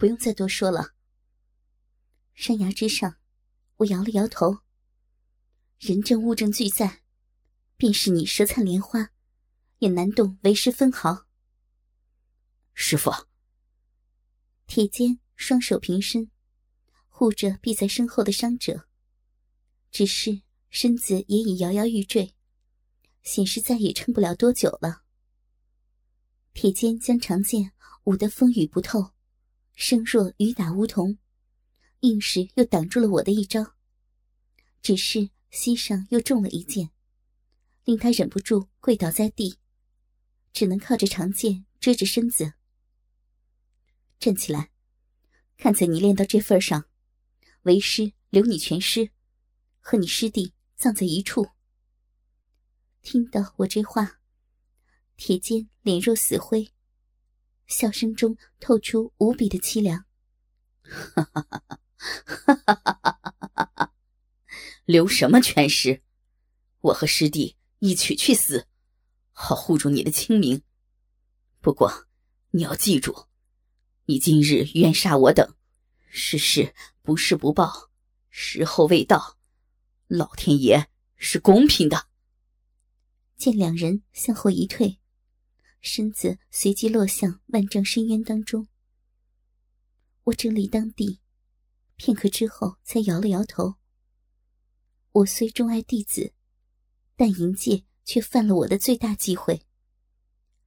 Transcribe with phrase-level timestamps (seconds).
[0.00, 0.94] 不用再多说了。
[2.32, 3.18] 山崖之上，
[3.76, 4.60] 我摇了摇头。
[5.78, 7.02] 人证物证俱在，
[7.76, 9.10] 便是你舌灿莲花，
[9.76, 11.26] 也难动为师分毫。
[12.72, 13.10] 师傅，
[14.66, 16.30] 铁坚双手平身，
[17.10, 18.88] 护着避在身后的伤者，
[19.90, 20.40] 只是
[20.70, 22.34] 身子也已摇摇欲坠，
[23.22, 25.02] 显示再也撑不了多久了。
[26.54, 27.74] 铁坚将长剑
[28.04, 29.12] 舞得风雨不透，
[29.82, 31.16] 声若雨打梧桐，
[32.00, 33.76] 硬是又挡住了我的一招。
[34.82, 36.90] 只是膝上又中了一剑，
[37.84, 39.58] 令他忍不住跪倒在地，
[40.52, 42.52] 只能靠着长剑遮着身子。
[44.18, 44.70] 站起来，
[45.56, 46.84] 看在你练到这份上，
[47.62, 49.12] 为师留你全尸，
[49.80, 51.48] 和你师弟葬在一处。
[53.00, 54.20] 听到我这话。
[55.16, 56.70] 铁剑脸若死灰，
[57.70, 60.04] 笑声中透出无比的凄凉。
[60.82, 61.62] 哈哈哈
[62.36, 63.92] 哈哈哈！
[64.84, 66.02] 留什么全尸？
[66.80, 68.66] 我和师弟一起去死，
[69.30, 70.62] 好护住你的清明。
[71.60, 72.08] 不过
[72.50, 73.26] 你要记住，
[74.06, 75.54] 你今日冤杀我等，
[76.08, 77.90] 是事不是不报，
[78.30, 79.38] 时候未到，
[80.08, 82.08] 老天爷是公平的。
[83.36, 84.99] 见两人向后一退。
[85.80, 88.68] 身子随即落向万丈深渊当中。
[90.24, 91.20] 我怔立当地，
[91.96, 93.76] 片刻之后才摇了摇头。
[95.12, 96.34] 我虽钟爱弟子，
[97.16, 99.66] 但银界却犯了我的最大忌讳。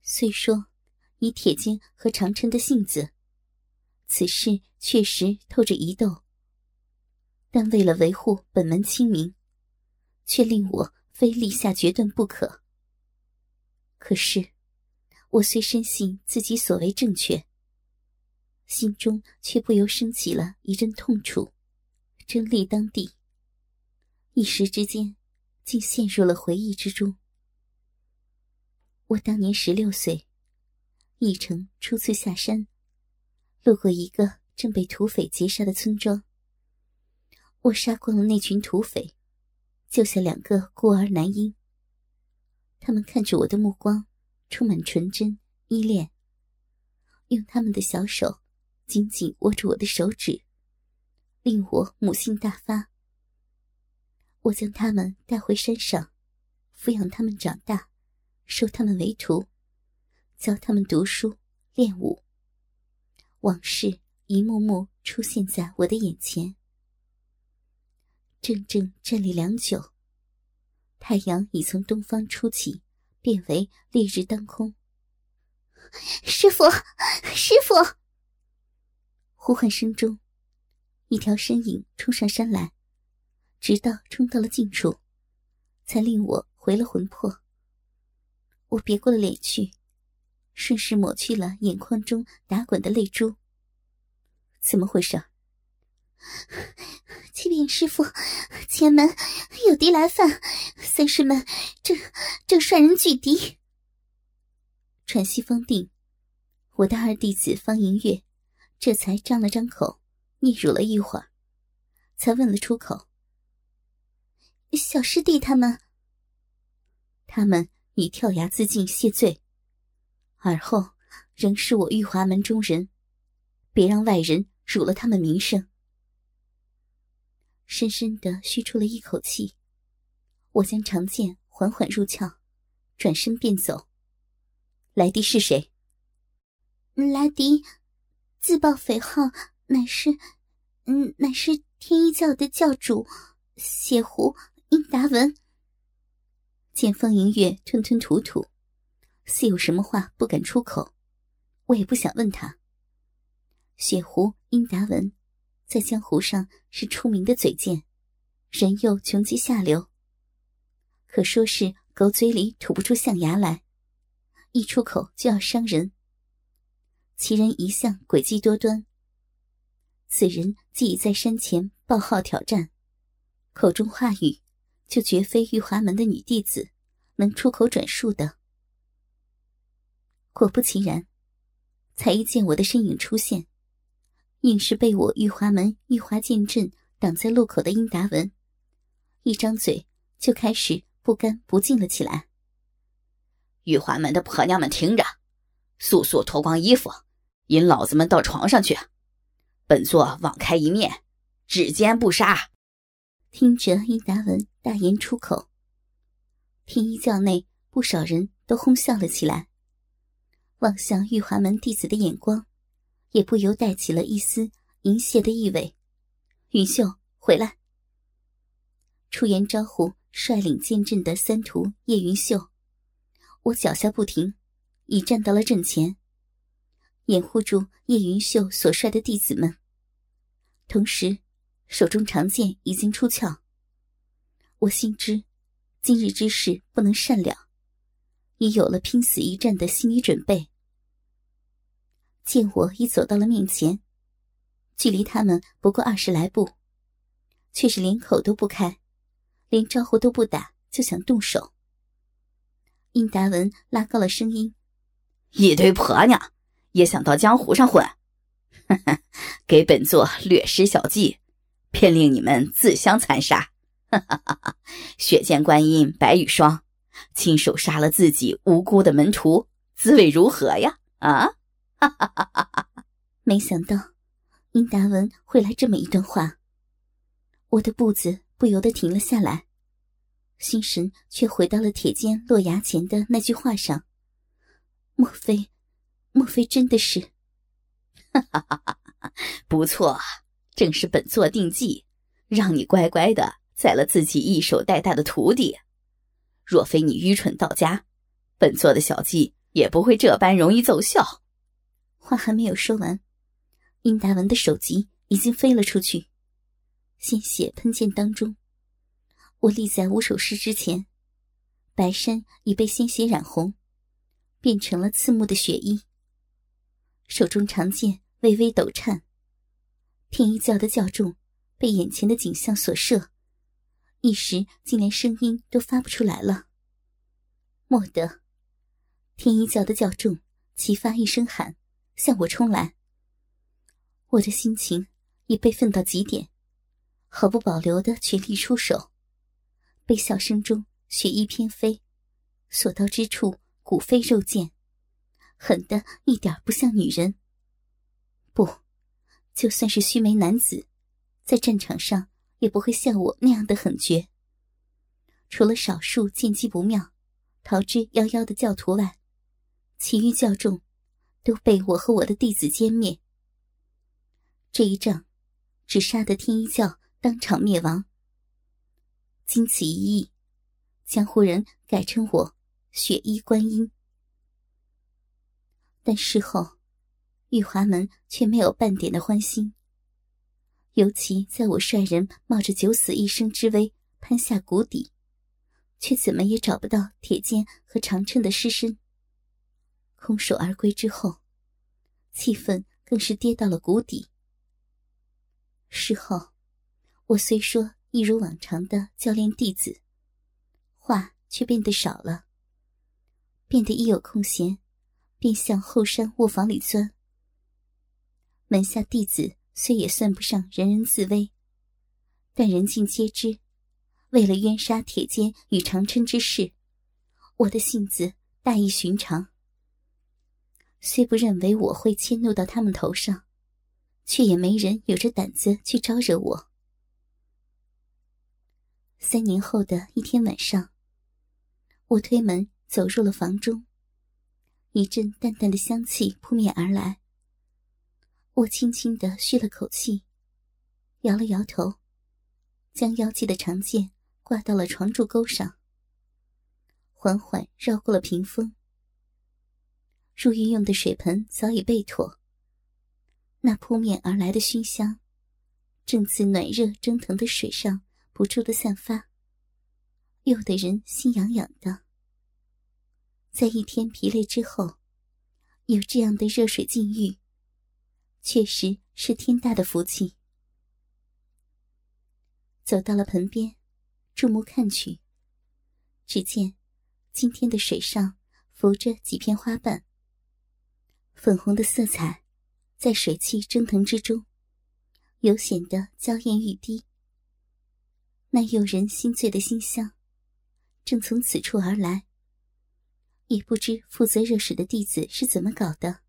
[0.02, 0.66] 虽说
[1.20, 3.12] 以铁剑和长琛的性子，
[4.08, 6.24] 此事确实透着疑窦，
[7.52, 9.36] 但为了维护本门清明，
[10.26, 12.62] 却令我非立下决断不可。
[14.00, 14.53] 可是。
[15.34, 17.44] 我虽深信自己所为正确，
[18.68, 21.52] 心中却不由升起了一阵痛楚，
[22.28, 23.14] 真立当地。
[24.34, 25.16] 一时之间，
[25.66, 27.18] 竟陷入了回忆之中。
[29.08, 30.28] 我当年十六岁，
[31.18, 32.68] 一程初次下山，
[33.64, 36.22] 路过一个正被土匪劫杀的村庄。
[37.62, 39.16] 我杀光了那群土匪，
[39.90, 41.56] 救下两个孤儿男婴。
[42.80, 44.06] 他们看着我的目光。
[44.54, 46.12] 充满纯真依恋，
[47.30, 48.40] 用他们的小手
[48.86, 50.44] 紧紧握住我的手指，
[51.42, 52.92] 令我母性大发。
[54.42, 56.12] 我将他们带回山上，
[56.78, 57.90] 抚养他们长大，
[58.46, 59.48] 收他们为徒，
[60.38, 61.36] 教他们读书
[61.74, 62.22] 练武。
[63.40, 66.56] 往事一幕幕出现在我的眼前。
[68.40, 69.92] 怔怔站立良久，
[71.00, 72.84] 太阳已从东方初起。
[73.24, 74.76] 变为烈日当空。
[76.24, 76.66] 师傅，
[77.34, 77.74] 师傅！
[79.36, 80.20] 呼唤声中，
[81.08, 82.74] 一条身影冲上山来，
[83.62, 85.00] 直到冲到了近处，
[85.86, 87.40] 才令我回了魂魄。
[88.68, 89.72] 我别过了脸去，
[90.54, 93.38] 顺势抹去了眼眶中打滚的泪珠。
[94.60, 95.24] 怎么回事？
[97.34, 98.06] 启禀师傅，
[98.70, 99.10] 前门
[99.68, 100.42] 有敌来犯，
[100.78, 101.46] 三师们
[101.82, 101.98] 正
[102.48, 103.58] 正率人拒敌。
[105.06, 105.90] 喘息方定，
[106.76, 108.24] 我的二弟子方银月
[108.80, 110.00] 这才张了张口，
[110.40, 111.30] 嗫嚅了一会儿，
[112.16, 113.08] 才问了出口
[114.74, 115.80] ：“小师弟他们，
[117.28, 119.42] 他们已跳崖自尽谢罪，
[120.38, 120.92] 而后
[121.36, 122.90] 仍是我玉华门中人，
[123.74, 125.68] 别让外人辱了他们名声。”
[127.66, 129.56] 深深的吁出了一口气，
[130.52, 132.38] 我将长剑缓缓入鞘，
[132.98, 133.88] 转身便走。
[134.94, 135.72] 来敌是谁？
[136.94, 137.64] 来敌
[138.40, 139.24] 自报匪号，
[139.66, 140.12] 乃是，
[140.86, 143.08] 嗯，乃是天一教的教主
[143.58, 144.36] 血狐
[144.70, 145.36] 英达文。
[146.74, 148.48] 见风银月吞吞吐吐，
[149.26, 150.94] 似有什么话不敢出口，
[151.66, 152.58] 我也不想问他。
[153.78, 155.12] 血狐英达文。
[155.66, 157.84] 在江湖上是出名的嘴贱，
[158.52, 159.90] 人又穷极下流，
[161.08, 163.64] 可说是狗嘴里吐不出象牙来，
[164.52, 165.92] 一出口就要伤人。
[167.16, 168.86] 其人一向诡计多端，
[170.08, 172.70] 此人既已在山前报号挑战，
[173.54, 174.42] 口中话语
[174.88, 176.70] 就绝非玉华门的女弟子
[177.16, 178.38] 能出口转述的。
[180.34, 181.08] 果不其然，
[181.96, 183.48] 才一见我的身影出现。
[184.44, 186.70] 硬是被我玉华门玉华剑阵
[187.00, 188.30] 挡在路口的殷达文，
[189.24, 189.88] 一张嘴
[190.20, 192.28] 就开始不干不净了起来。
[193.64, 195.06] 玉华门的婆娘们听着，
[195.80, 196.92] 速速脱光衣服，
[197.48, 198.78] 引老子们到床上去！
[199.66, 201.04] 本座网开一面，
[201.48, 202.52] 只奸不杀。
[203.32, 205.48] 听着殷达文大言出口，
[206.66, 209.48] 天一教内不少人都哄笑了起来，
[210.60, 212.46] 望向玉华门弟子的眼光，
[213.14, 214.52] 也不由带起了一丝
[214.82, 215.74] 淫亵的意味。
[216.50, 217.58] 云秀，回来！
[219.10, 222.50] 出言招呼率领剑阵的三徒叶云秀，
[223.44, 224.34] 我脚下不停，
[224.88, 225.96] 已站到了阵前，
[227.06, 229.58] 掩护住叶云秀所率的弟子们，
[230.68, 231.20] 同时。
[231.66, 233.40] 手中长剑已经出鞘，
[234.60, 235.24] 我心知
[235.82, 237.48] 今日之事不能善了，
[238.38, 240.50] 已有了拼死一战的心理准备。
[242.26, 243.80] 见我已走到了面前，
[244.78, 246.52] 距离他们不过二十来步，
[247.52, 248.80] 却是连口都不开，
[249.50, 251.54] 连招呼都不打，就想动手。
[252.94, 254.54] 殷达文拉高了声音
[255.32, 256.32] ：“一堆婆娘
[256.74, 257.86] 也想到江湖上混，
[259.48, 261.18] 给本座略施小计。”
[261.76, 263.50] 便令你们自相残杀！
[263.90, 264.56] 哈哈哈哈
[265.00, 266.62] 血溅观音、白羽霜，
[267.16, 270.78] 亲手杀了自己无辜的门徒，滋味如何呀？
[271.00, 271.32] 啊！
[271.90, 272.86] 哈！
[273.24, 273.76] 没想到
[274.52, 276.38] 殷达文会来这么一段话，
[277.50, 279.46] 我的步子不由得停了下来，
[280.38, 283.84] 心神却回到了铁剑落崖前的那句话上。
[284.96, 285.50] 莫非，
[286.12, 287.12] 莫非真的是？
[288.12, 288.78] 哈哈哈！
[289.48, 290.00] 不错。
[290.56, 291.84] 正是本座定计，
[292.28, 295.58] 让你乖乖的宰了自己一手带大的徒弟。
[296.46, 297.86] 若非你愚蠢到家，
[298.38, 301.23] 本座的小计也不会这般容易奏效。
[302.06, 303.00] 话还没有说完，
[303.84, 306.08] 殷达文的首级已经飞了出去，
[307.00, 308.36] 鲜血喷溅当中，
[309.40, 310.86] 我立在五首师之前，
[311.74, 313.54] 白衫已被鲜血染红，
[314.42, 315.84] 变成了刺目的血衣。
[317.08, 319.04] 手中长剑微微抖颤。
[320.10, 321.16] 天一教的教众
[321.58, 323.12] 被眼前的景象所摄，
[324.02, 326.48] 一时竟连声音都发不出来了。
[327.70, 328.20] 蓦地，
[329.16, 330.20] 天一教的教众
[330.58, 331.56] 齐发一声喊，
[331.96, 332.76] 向我冲来。
[334.10, 334.88] 我的心情
[335.28, 336.30] 已悲愤到极点，
[337.08, 338.92] 毫不保留的全力出手。
[339.86, 341.82] 悲笑声中，血衣翩飞，
[342.50, 344.52] 所到之处骨飞肉溅，
[345.38, 347.16] 狠的一点不像女人。
[348.34, 348.64] 不。
[349.36, 350.68] 就算是须眉男子，
[351.24, 352.08] 在战场上
[352.38, 354.08] 也不会像我那样的狠绝。
[355.28, 356.92] 除了少数见机不妙、
[357.42, 359.00] 逃之夭夭的教徒外，
[359.80, 360.62] 其余教众
[361.24, 363.00] 都被我和我的弟子歼灭。
[364.52, 365.06] 这一仗，
[365.66, 367.86] 只杀得天一教当场灭亡。
[369.26, 370.12] 经此一役，
[370.86, 372.36] 江湖人改称我
[372.72, 373.72] “雪衣观音”。
[375.82, 376.58] 但事后。
[377.30, 379.56] 玉华门却没有半点的欢心。
[380.74, 384.92] 尤其在我率人冒着九死一生之危攀下谷底，
[385.80, 388.78] 却怎么也找不到铁剑和长趁的尸身。
[390.06, 391.22] 空手而归之后，
[392.12, 394.10] 气氛更是跌到了谷底。
[395.70, 396.34] 事后，
[397.08, 399.80] 我虽说一如往常的教练弟子，
[400.78, 402.26] 话却变得少了，
[403.48, 404.58] 变得一有空闲，
[405.20, 406.94] 便向后山卧房里钻。
[408.50, 411.32] 门下弟子虽也算不上人人自危，
[412.34, 413.40] 但人尽皆知，
[414.10, 416.52] 为了冤杀铁坚与长春之事，
[417.38, 418.12] 我的性子
[418.42, 419.30] 大异寻常。
[420.86, 423.24] 虽不认为我会迁怒到他们头上，
[424.04, 426.50] 却也没人有着胆子去招惹我。
[429.00, 430.72] 三年后的一天晚上，
[431.88, 433.66] 我推门走入了房中，
[434.74, 437.00] 一阵淡淡的香气扑面而来。
[438.34, 440.04] 我轻轻的吁了口气，
[441.02, 441.76] 摇了摇头，
[442.74, 445.56] 将腰际的长剑挂到了床柱钩上，
[446.92, 448.54] 缓缓绕过了屏风。
[450.16, 452.20] 入浴用的水盆早已备妥，
[453.42, 455.00] 那扑面而来的熏香，
[455.86, 457.82] 正自暖热蒸腾的水上
[458.14, 459.10] 不住的散发，
[460.24, 461.82] 诱得人心痒痒的。
[463.32, 464.78] 在一天疲累之后，
[465.66, 467.18] 有这样的热水浸浴。
[468.22, 470.16] 确实是天大的福气。
[472.64, 473.56] 走到了盆边，
[474.16, 475.02] 注目看去，
[476.06, 476.56] 只见
[477.12, 478.16] 今天的水上
[478.54, 479.84] 浮着几片花瓣，
[481.14, 482.24] 粉红的色彩
[482.78, 484.26] 在水汽蒸腾之中，
[485.20, 486.86] 尤显得娇艳欲滴。
[488.30, 489.94] 那诱人心醉的馨香，
[490.84, 492.06] 正从此处而来。
[493.28, 496.02] 也不知负责热水的弟子是怎么搞的，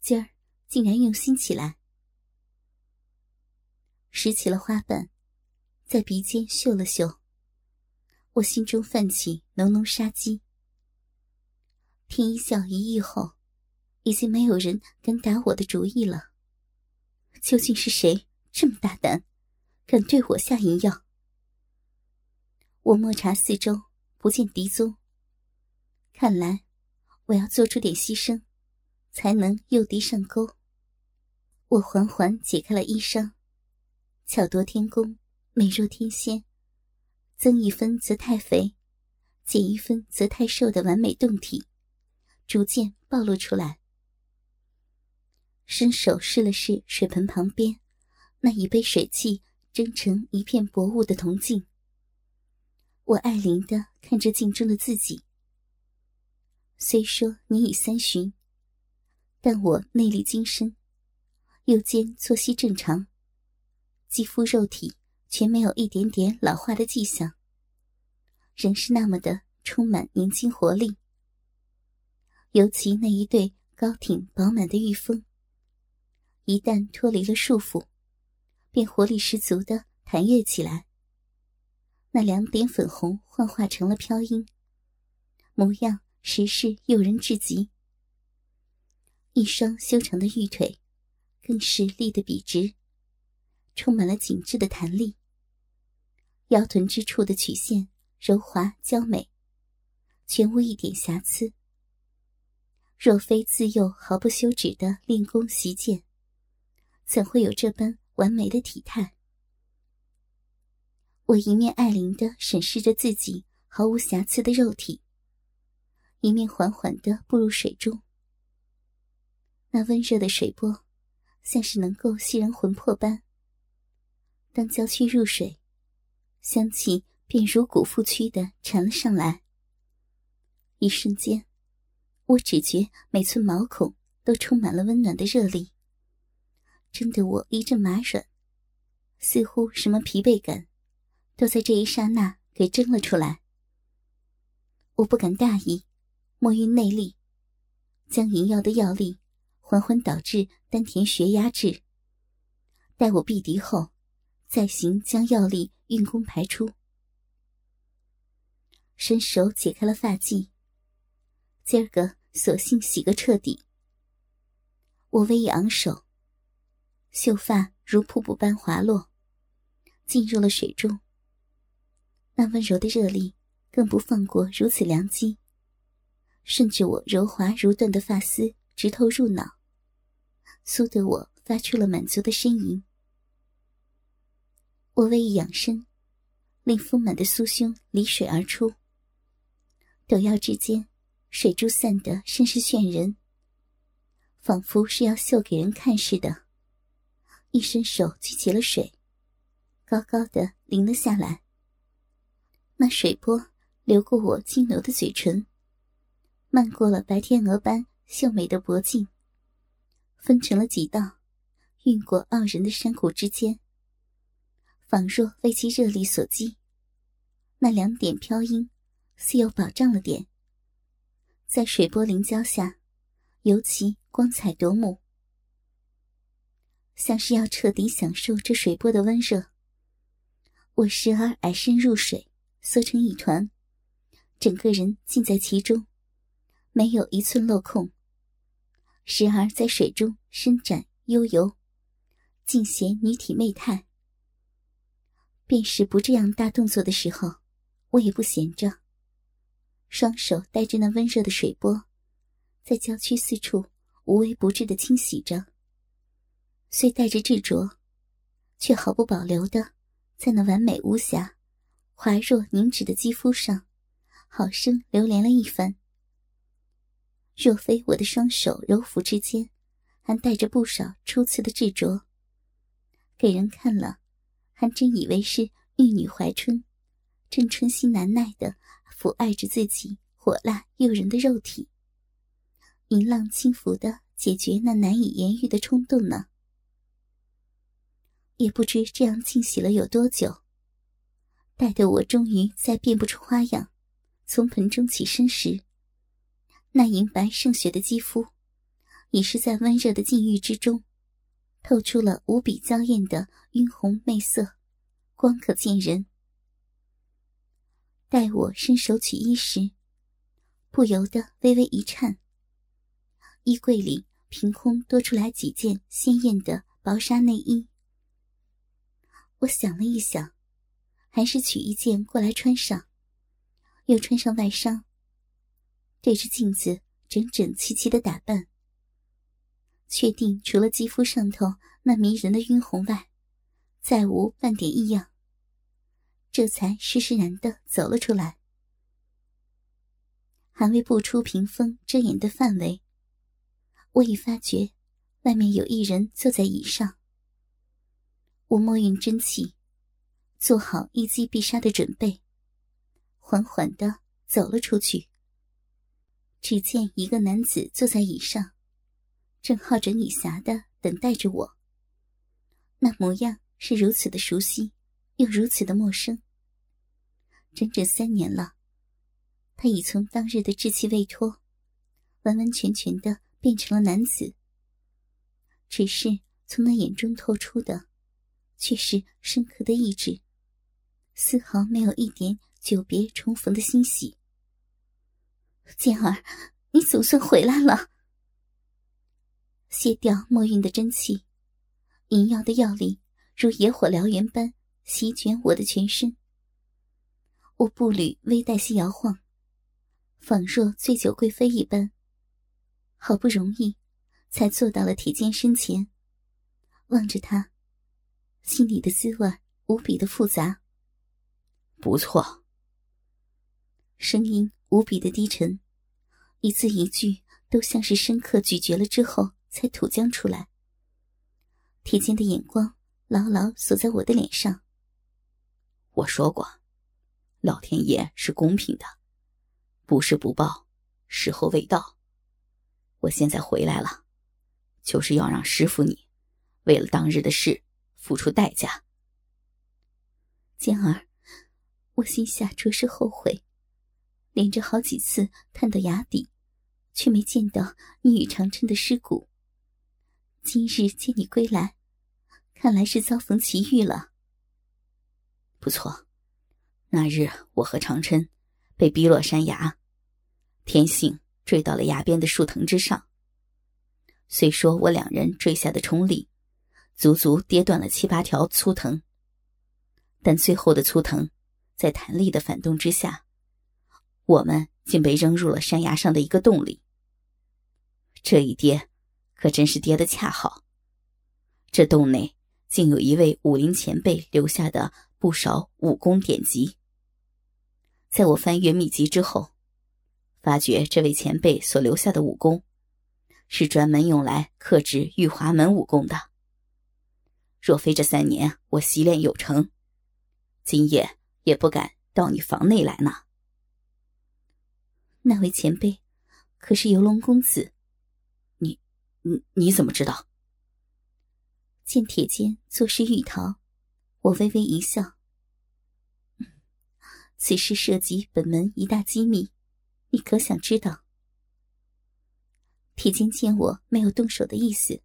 [0.00, 0.30] 今儿。
[0.70, 1.78] 竟然用心起来。
[4.12, 5.10] 拾起了花瓣，
[5.84, 7.18] 在鼻尖嗅了嗅。
[8.34, 10.42] 我心中泛起浓浓杀机。
[12.06, 13.32] 天一笑一意后，
[14.02, 16.30] 已经没有人敢打我的主意了。
[17.42, 19.24] 究竟是谁这么大胆，
[19.86, 21.02] 敢对我下淫药？
[22.82, 23.82] 我摸查四周，
[24.18, 24.96] 不见敌踪。
[26.12, 26.64] 看来，
[27.26, 28.42] 我要做出点牺牲，
[29.10, 30.50] 才能诱敌上钩。
[31.68, 33.32] 我缓缓解开了衣裳，
[34.26, 35.18] 巧夺天工，
[35.54, 36.44] 美若天仙，
[37.36, 38.74] 增一分则太肥，
[39.44, 41.64] 减一分则太瘦的完美胴体，
[42.46, 43.79] 逐渐暴露出来。
[45.72, 47.78] 伸手试了试水盆旁边
[48.40, 49.40] 那已被水汽
[49.72, 51.64] 蒸成一片薄雾的铜镜，
[53.04, 55.22] 我爱怜的看着镜中的自己。
[56.76, 58.32] 虽说年已三旬，
[59.40, 60.74] 但我内力精深，
[61.66, 63.06] 又兼作息正常，
[64.08, 64.96] 肌肤肉体
[65.28, 67.34] 全没有一点点老化的迹象，
[68.56, 70.96] 仍是那么的充满年轻活力。
[72.50, 75.24] 尤其那一对高挺饱满的玉峰，
[76.44, 77.86] 一旦脱离了束缚，
[78.70, 80.86] 便活力十足的弹跃起来。
[82.12, 84.46] 那两点粉红幻化成了飘音，
[85.54, 86.00] 模样。
[86.22, 87.70] 实是诱人至极，
[89.32, 90.78] 一双修长的玉腿，
[91.42, 92.74] 更是立得笔直，
[93.74, 95.16] 充满了紧致的弹力。
[96.48, 97.88] 腰臀之处的曲线
[98.20, 99.30] 柔滑娇美，
[100.26, 101.54] 全无一点瑕疵。
[102.98, 106.02] 若非自幼毫不休止的练功习剑，
[107.10, 109.16] 怎会有这般完美的体态？
[111.26, 115.00] 我一面爱怜的审视着自己毫无瑕疵的肉体。
[116.20, 118.00] 一面缓缓的步入水中，
[119.72, 120.84] 那温热的水波，
[121.42, 123.24] 像是能够吸人魂魄般。
[124.52, 125.58] 当娇躯入水，
[126.40, 129.42] 香气便如鼓腹躯的缠了上来。
[130.78, 131.44] 一瞬间，
[132.26, 135.72] 我只觉每寸毛孔都充满了温暖的热力，
[136.92, 138.26] 真得我一阵麻软，
[139.18, 140.66] 似乎什么疲惫感，
[141.36, 143.40] 都在这一刹那给蒸了出来。
[144.96, 145.84] 我不敢大意。
[146.42, 147.16] 摸运内力，
[148.08, 149.18] 将银药的药力
[149.60, 151.82] 缓缓导至丹田穴压制。
[152.96, 153.90] 待我避敌后，
[154.48, 156.70] 再行将药力运功排出。
[158.96, 160.48] 伸手解开了发髻，
[161.62, 163.62] 今儿个索性洗个彻底。
[165.10, 166.06] 我微一昂首，
[167.10, 169.10] 秀发如瀑布般滑落，
[170.06, 171.00] 进入了水中。
[172.34, 173.34] 那温柔的热力，
[173.70, 175.38] 更不放过如此良机。
[176.44, 179.58] 顺着我柔滑如缎的发丝直透入脑，
[180.64, 182.82] 酥得我发出了满足的呻吟。
[184.94, 185.86] 我微一仰身，
[186.64, 188.72] 令丰满的酥胸离水而出。
[190.06, 190.88] 抖腰之间，
[191.28, 193.16] 水珠散得甚是炫人，
[194.38, 196.44] 仿佛是要秀给人看似的。
[197.52, 198.92] 一伸手举起了水，
[199.84, 201.42] 高高的淋了下来。
[202.76, 203.48] 那水波
[203.84, 205.46] 流过我轻柔的嘴唇。
[206.48, 209.06] 漫过了白天鹅般秀美的脖颈，
[210.18, 211.18] 分成了几道，
[211.84, 213.58] 运过傲人的山谷之间。
[214.86, 216.56] 仿若为其热力所击，
[217.58, 218.70] 那两点飘音
[219.16, 220.26] 似又饱胀了点，
[221.46, 222.78] 在水波凝胶下，
[223.42, 224.99] 尤其光彩夺目，
[227.00, 229.46] 像是要彻底享受这水波的温热。
[230.74, 232.30] 我时而矮身入水，
[232.60, 233.50] 缩成一团，
[234.38, 235.86] 整个人浸在其中。
[236.72, 237.90] 没有一寸漏空。
[239.06, 241.56] 时而在水中伸展悠游，
[242.44, 243.86] 尽显女体媚态。
[245.46, 247.36] 便是不这样大动作的时候，
[247.92, 248.80] 我也不闲着。
[249.88, 251.84] 双手带着那温热的水波，
[252.62, 253.64] 在娇躯四处
[254.04, 255.46] 无微不至的清洗着。
[256.72, 257.78] 虽带着执着，
[258.58, 259.72] 却毫不保留的
[260.16, 261.36] 在那完美无瑕、
[261.94, 263.66] 滑若凝脂的肌肤上，
[264.28, 265.74] 好生流连了一番。
[267.36, 269.50] 若非我的双手柔服之间，
[270.02, 272.02] 还带着不少初次的执着，
[273.18, 273.98] 给人看了，
[274.52, 276.62] 还真以为是玉女怀春，
[277.28, 278.54] 正春心难耐的
[278.96, 281.68] 抚爱着自己火辣诱人的肉体，
[282.88, 286.26] 淫浪轻浮的解决那难以言喻的冲动呢。
[288.40, 290.40] 也不知这样清洗了有多久，
[291.58, 293.70] 待得我终于再变不出花样，
[294.24, 295.62] 从盆中起身时。
[296.72, 298.28] 那银白胜雪的肌肤，
[299.10, 300.82] 已是在温热的禁欲之中，
[301.62, 304.54] 透出了无比娇艳的晕红媚色，
[305.14, 306.06] 光可见人。
[308.08, 309.72] 待我伸手取衣时，
[310.70, 312.16] 不由得微微一颤。
[313.44, 317.66] 衣柜里凭空多出来几件鲜艳的薄纱内衣。
[319.40, 320.32] 我想了一想，
[321.08, 322.86] 还是取一件过来穿上，
[323.86, 324.82] 又穿上外裳。
[326.02, 328.46] 对着镜子整整齐齐的打扮，
[329.88, 333.08] 确定除了肌肤上头那迷人的晕红外，
[333.80, 335.10] 再无半点异样，
[336.30, 338.36] 这才施施然的走了出来。
[340.52, 342.82] 还未步出屏风遮掩的范围，
[343.92, 344.72] 我已发觉
[345.22, 346.99] 外面有一人坐在椅上。
[348.50, 349.54] 我默运真气，
[350.40, 352.20] 做好一击必杀的准备，
[353.20, 355.06] 缓缓的走了出去。
[356.40, 358.50] 只见一个男子坐在椅上，
[359.40, 361.56] 正好整以暇的等待着我。
[362.80, 364.72] 那模样是如此的熟悉，
[365.14, 366.20] 又如此的陌生。
[367.54, 368.54] 整整三年了，
[369.56, 371.40] 他已从当日的稚气未脱，
[372.22, 374.34] 完完全全的变成了男子。
[375.68, 377.89] 只是从那眼中透出的。
[378.60, 380.20] 却是深刻的意志，
[381.14, 384.16] 丝毫没有一点久别重逢的欣喜。
[385.78, 386.22] 健儿，
[386.72, 387.88] 你总算回来了。
[389.70, 391.24] 卸掉墨韵的真气，
[392.08, 393.00] 银药的药力
[393.34, 394.52] 如野火燎原般
[394.84, 396.16] 席卷我的全身。
[397.56, 399.20] 我步履微带些摇晃，
[400.18, 401.90] 仿若醉酒贵妃一般。
[402.96, 403.76] 好不容易，
[404.28, 405.88] 才坐到了铁剑身前，
[406.88, 407.49] 望着他。
[408.42, 409.32] 心里的滋味
[409.66, 410.60] 无比的复杂。
[411.80, 412.44] 不错，
[413.96, 415.60] 声音无比的低沉，
[416.40, 420.48] 一字一句都像是深刻咀嚼了之后才吐将出来。
[421.82, 422.74] 铁剑的眼光
[423.08, 424.62] 牢牢锁在我的脸上。
[425.92, 426.60] 我说过，
[427.40, 428.84] 老天爷是公平的，
[429.86, 430.66] 不是不报，
[431.08, 431.96] 时候未到。
[433.00, 434.04] 我现在回来了，
[434.82, 436.06] 就是要让师傅你，
[436.64, 437.62] 为了当日的事。
[438.00, 438.82] 付出代价，
[440.56, 441.06] 简儿，
[441.96, 443.44] 我心下着实后悔，
[444.32, 446.30] 连着好几次探到崖底，
[446.94, 449.28] 却没见到你与长琛的尸骨。
[450.42, 451.76] 今日见你归来，
[452.54, 454.10] 看来是遭逢奇遇了。
[455.60, 456.06] 不错，
[456.88, 458.30] 那日我和长琛
[458.76, 459.76] 被逼落山崖，
[460.64, 463.06] 天幸坠到了崖边的树藤之上。
[464.26, 466.28] 虽说我两人坠下的冲力。
[467.00, 469.00] 足足跌断了七八条粗藤，
[470.22, 471.30] 但最后的粗藤，
[471.74, 473.24] 在弹力的反动之下，
[474.26, 476.82] 我们竟被扔入了山崖上的一个洞里。
[478.22, 478.90] 这一跌，
[479.34, 480.62] 可真是跌得恰好。
[481.70, 482.36] 这洞内
[482.68, 486.76] 竟有一位武林前辈留下的不少武功典籍。
[488.10, 489.54] 在我翻阅秘籍之后，
[490.42, 492.62] 发觉这位前辈所留下的武功，
[493.48, 496.28] 是专门用来克制玉华门武功的。
[497.60, 499.70] 若非这三年我习练有成，
[500.64, 503.24] 今夜也不敢到你房内来呢。
[505.22, 506.00] 那位前辈
[506.56, 507.72] 可是游龙公子？
[508.58, 508.80] 你，
[509.22, 510.26] 你你怎么知道？
[511.84, 513.56] 见铁剑作势欲逃，
[514.20, 515.16] 我微微一笑。
[517.36, 519.50] 此事涉及本门一大机密，
[520.10, 521.04] 你可想知道？
[522.96, 525.02] 铁剑见我没有动手的意思，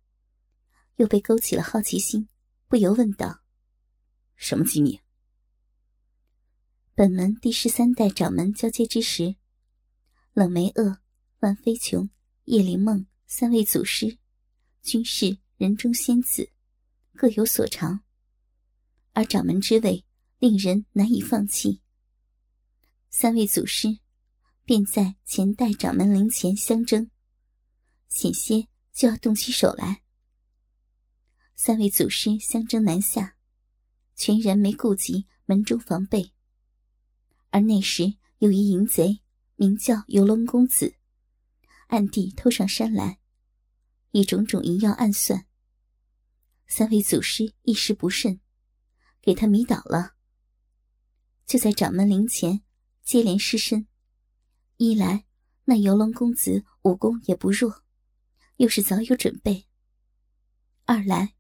[0.96, 2.30] 又被勾起了好奇心。
[2.68, 3.42] 不由问道
[4.36, 5.00] ：“什么机密？”
[6.96, 9.36] 本门第十三代掌门交接之时，
[10.34, 10.98] 冷梅萼、
[11.40, 12.10] 万飞琼、
[12.46, 14.18] 叶灵梦三位祖师，
[14.82, 16.50] 均是人中仙子，
[17.14, 18.02] 各有所长。
[19.14, 20.06] 而掌门之位
[20.40, 21.82] 令人难以放弃。
[23.10, 24.00] 三位祖师
[24.64, 27.12] 便在前代掌门灵前相争，
[28.10, 30.05] 险些就要动起手来。
[31.58, 33.38] 三位祖师相争南下，
[34.14, 36.34] 全然没顾及门中防备。
[37.50, 39.22] 而那时有一淫贼，
[39.56, 40.98] 名叫游龙公子，
[41.88, 43.20] 暗地偷上山来，
[44.12, 45.48] 以种种淫药暗算。
[46.68, 48.42] 三位祖师一时不慎，
[49.22, 50.16] 给他迷倒了。
[51.46, 52.64] 就在掌门灵前
[53.02, 53.88] 接连失身。
[54.76, 55.26] 一来
[55.64, 57.82] 那游龙公子武功也不弱，
[58.58, 59.68] 又是早有准备；
[60.84, 61.34] 二来。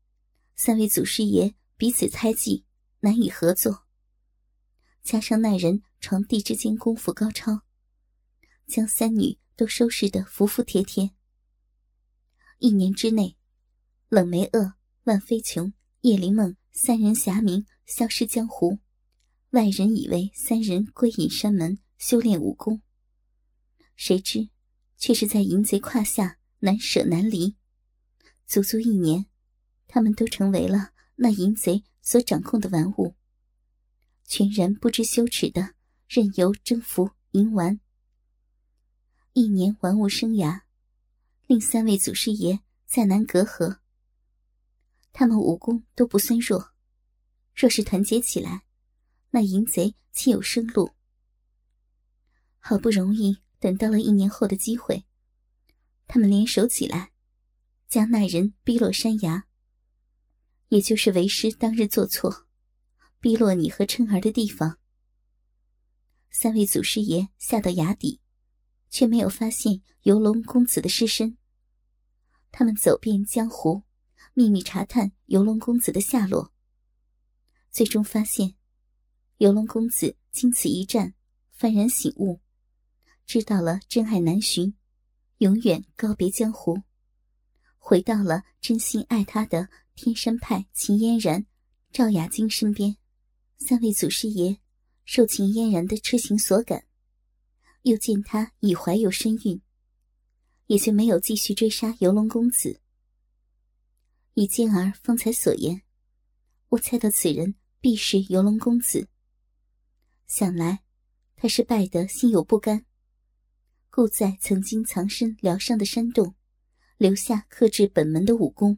[0.58, 2.66] 三位祖师爷彼此猜忌，
[3.02, 3.86] 难以合作。
[5.04, 7.62] 加上那人床地之间功夫高超，
[8.66, 11.12] 将三女都收拾得服服帖帖。
[12.60, 13.38] 一年之内，
[14.08, 18.80] 冷梅萼、万飞琼、叶灵梦三人侠名消失江湖，
[19.50, 22.82] 外人以为三人归隐山门修炼武功，
[23.98, 24.50] 谁知
[24.98, 27.58] 却是在淫贼胯下难舍难离。
[28.48, 29.26] 足足一年，
[29.88, 33.16] 他们都成为了那淫贼所掌控的玩物，
[34.26, 35.76] 全然不知羞耻的
[36.08, 37.80] 任由征服淫玩。
[39.34, 40.62] 一年玩物生涯，
[41.48, 43.80] 令三位祖师爷再难隔阂。
[45.12, 46.72] 他们武功都不算弱，
[47.54, 48.64] 若是团结起来，
[49.32, 50.92] 那淫贼岂有生路？
[52.60, 55.06] 好不容易等到了一年后的机会，
[56.08, 57.12] 他们联手起来，
[57.88, 59.46] 将那人逼落山崖。
[60.76, 62.48] 也就是为师当日做错，
[63.22, 64.78] 逼落你和琛儿的地方。
[66.30, 68.20] 三位祖师爷下到崖底，
[68.90, 71.38] 却没有发现游龙公子的尸身。
[72.52, 73.84] 他们走遍江湖。
[74.34, 76.52] 秘密查探游龙公子的下落，
[77.72, 78.56] 最终发现，
[79.38, 81.14] 游龙公子经此一战，
[81.58, 82.42] 幡然醒悟，
[83.26, 84.76] 知道了真爱难寻，
[85.38, 86.82] 永远告别江湖，
[87.78, 91.46] 回到了真心爱他的天山派秦嫣然、
[91.94, 92.98] 赵雅晶身边。
[93.58, 94.60] 三位祖师爷
[95.06, 96.86] 受秦嫣然的痴情所感，
[97.84, 99.62] 又见她已怀有身孕，
[100.68, 102.82] 也就没有继续追杀游龙公子。
[104.34, 105.82] 以静儿方才所言，
[106.68, 109.08] 我猜到此人必是游龙公子。
[110.28, 110.84] 想来
[111.38, 112.86] 他是败得心有不甘，
[113.90, 116.36] 故在曾经藏身疗伤的山洞，
[116.98, 118.78] 留下克制本门的武功。